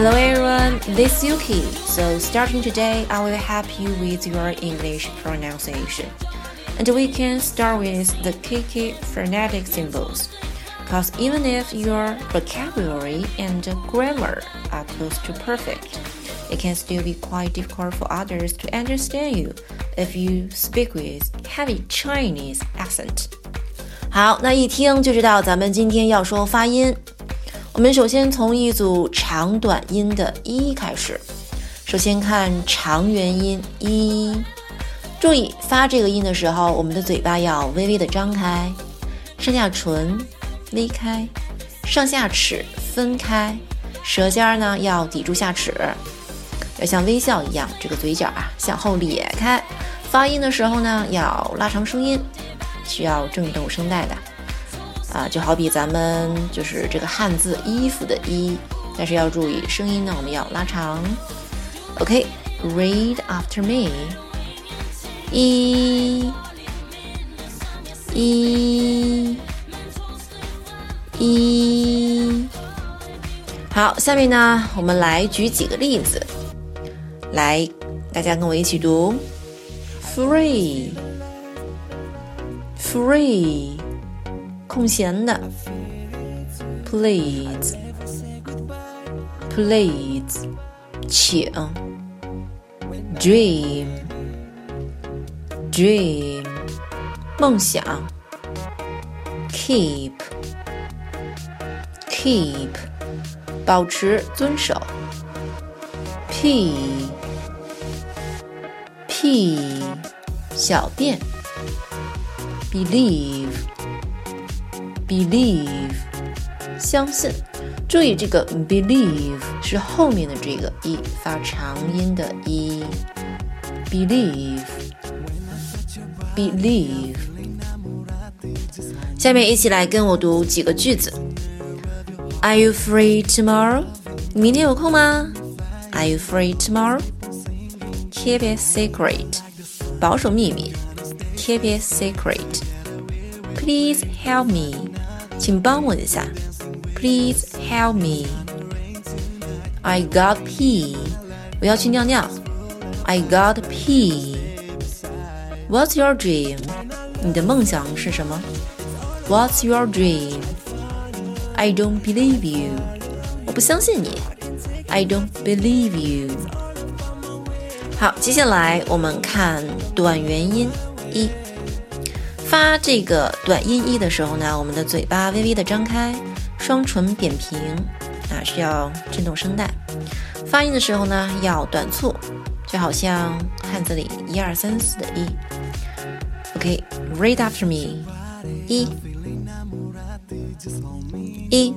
[0.00, 1.60] Hello everyone, this is Yuki.
[1.86, 6.08] So starting today, I will help you with your English pronunciation.
[6.78, 10.28] And we can start with the key phonetic symbols.
[10.86, 14.42] Cause even if your vocabulary and grammar
[14.72, 15.98] are close to perfect,
[16.50, 19.52] it can still be quite difficult for others to understand you
[19.98, 23.28] if you speak with heavy Chinese accent.
[24.10, 26.94] 好，那一听就知道咱们今天要说发音。
[27.73, 31.19] 我们首先从一组长短音的“一”开始。
[31.85, 34.35] 首先看长元音“一”，
[35.21, 38.69] 注意发这个音的时候，我们的嘴巴要微微的张开，
[39.39, 40.17] 上下唇
[40.73, 41.25] 微开，
[41.85, 43.57] 上下齿分开，
[44.03, 45.73] 舌尖呢要抵住下齿，
[46.77, 49.63] 要像微笑一样，这个嘴角啊向后咧开。
[50.11, 52.19] 发音的时候呢，要拉长声音。
[52.83, 54.15] 需要震动声带的
[55.13, 58.57] 啊，就好比咱们就是这个汉字衣服的衣，
[58.97, 61.03] 但是要注意声音呢，我们要拉长。
[61.99, 63.91] OK，read after me，
[65.31, 66.31] 一，
[68.13, 69.35] 一，
[71.19, 72.47] 一。
[73.73, 76.25] 好，下面呢，我们来举几个例子，
[77.33, 77.69] 来，
[78.13, 79.13] 大家跟我一起读
[80.15, 80.91] ，free，free。
[84.71, 85.37] 空闲的
[86.85, 87.75] ，please
[89.49, 90.47] please
[91.09, 91.51] 请
[93.19, 93.85] ，dream
[95.73, 96.45] dream
[97.37, 97.83] 梦想
[99.49, 100.13] ，keep
[102.09, 102.69] keep
[103.65, 104.73] 保持遵守
[106.29, 106.73] ，p
[109.09, 109.59] p
[110.55, 111.19] 小便。
[112.71, 113.67] believe
[115.10, 115.94] believe
[116.78, 117.30] 相信，
[117.88, 122.84] 注意这个 believe 是后面的这个一发长音的一
[123.90, 124.60] believe
[126.34, 127.16] believe。
[129.18, 131.12] 下面一起来跟我读几个句子。
[132.42, 133.84] Are you free tomorrow？
[134.34, 135.32] 你明天有空吗？
[135.92, 139.40] Are you free tomorrow？Keep it secret，
[139.98, 140.72] 保守秘密。
[141.46, 142.60] keep it secret.
[143.54, 144.89] Please help me.
[145.40, 146.24] 请帮我一下。
[146.94, 148.26] Please help me.
[149.82, 150.96] I got pee.
[151.60, 152.28] 我要去尿尿。
[153.04, 154.36] I got pee.
[155.70, 156.58] What's your dream?
[157.22, 158.40] 你的梦想是什么？
[159.28, 160.40] What's your dream?
[161.54, 162.70] I don't believe you.
[163.46, 164.18] 我不相信你。
[164.88, 166.30] I don't believe you.
[167.98, 170.68] 好，接下来我们看短元音。
[171.12, 171.30] 一
[172.51, 176.13] 发这个短音一的时候呢，我们的嘴巴微微的张开，
[176.59, 177.57] 双唇扁平
[178.29, 179.71] 啊，需要震动声带。
[180.45, 182.13] 发音的时候呢，要短促，
[182.67, 185.25] 就好像汉字里一二三四的一。
[186.57, 188.03] OK，read after me，
[188.67, 188.85] 一，
[191.49, 191.73] 一，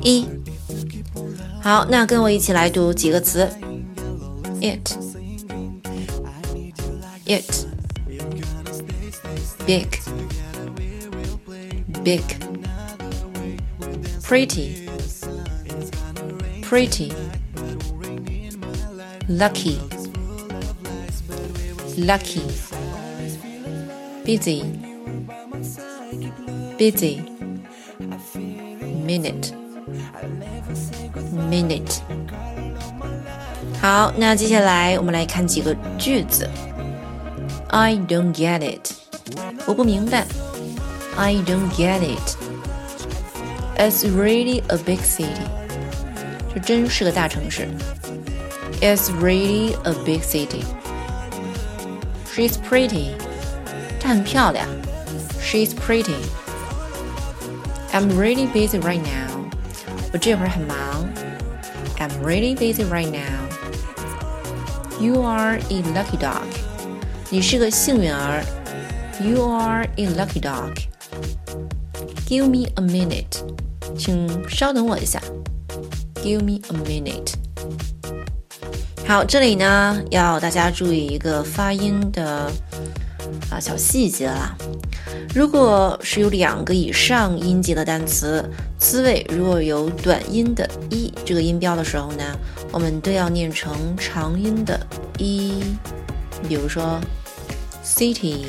[0.00, 0.26] 一。
[1.60, 3.46] 好，那跟我一起来读几个词
[4.62, 4.90] ，it。
[7.26, 7.71] it
[9.65, 9.99] big
[12.03, 12.21] big
[14.23, 14.87] pretty
[16.61, 17.11] pretty
[19.29, 19.79] lucky
[21.97, 22.41] lucky
[24.25, 24.63] busy
[26.77, 27.21] busy
[29.05, 29.53] minute
[31.49, 32.01] minute
[33.79, 36.49] 好，那接下来我们来看几个句子。
[37.69, 39.00] I don't get it.
[39.65, 40.25] 我不明白。
[41.17, 42.37] I don't get it.
[43.77, 45.27] It's really a big city.
[46.53, 47.67] 这真是个大城市。
[48.81, 50.63] It's really a big city.
[52.33, 53.13] She's pretty.
[53.99, 54.67] 她很漂亮。
[55.41, 56.15] She's pretty.
[57.91, 59.49] I'm really busy right now.
[60.13, 61.09] 我这会儿很忙。
[61.97, 63.47] I'm really busy right now.
[64.99, 66.45] You are a lucky dog.
[67.29, 68.43] 你是个幸运儿。
[69.20, 70.78] You are a lucky dog.
[72.26, 73.42] Give me a minute.
[73.96, 75.20] 请稍等我一下。
[76.16, 77.34] Give me a minute.
[79.06, 82.50] 好，这里呢要大家注意一个发音的
[83.50, 84.56] 啊小细节啦。
[85.34, 88.44] 如果是有两个以上音节的单词，
[88.78, 92.24] 词尾如果有短音的“一”这个音标的时候呢，
[92.72, 94.78] 我们都要念成长音的
[95.18, 95.62] “一”。
[96.48, 96.98] 比如说。
[97.84, 98.44] city,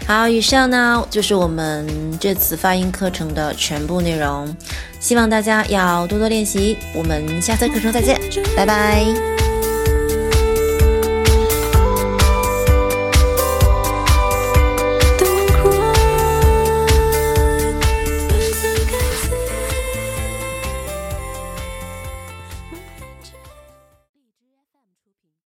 [0.07, 1.89] 好，以上呢就是我们
[2.21, 4.55] 这次发音课程的全部内容，
[5.01, 6.77] 希望大家要多多练习。
[6.95, 8.21] 我们下次课程再见，
[8.55, 9.36] 拜拜。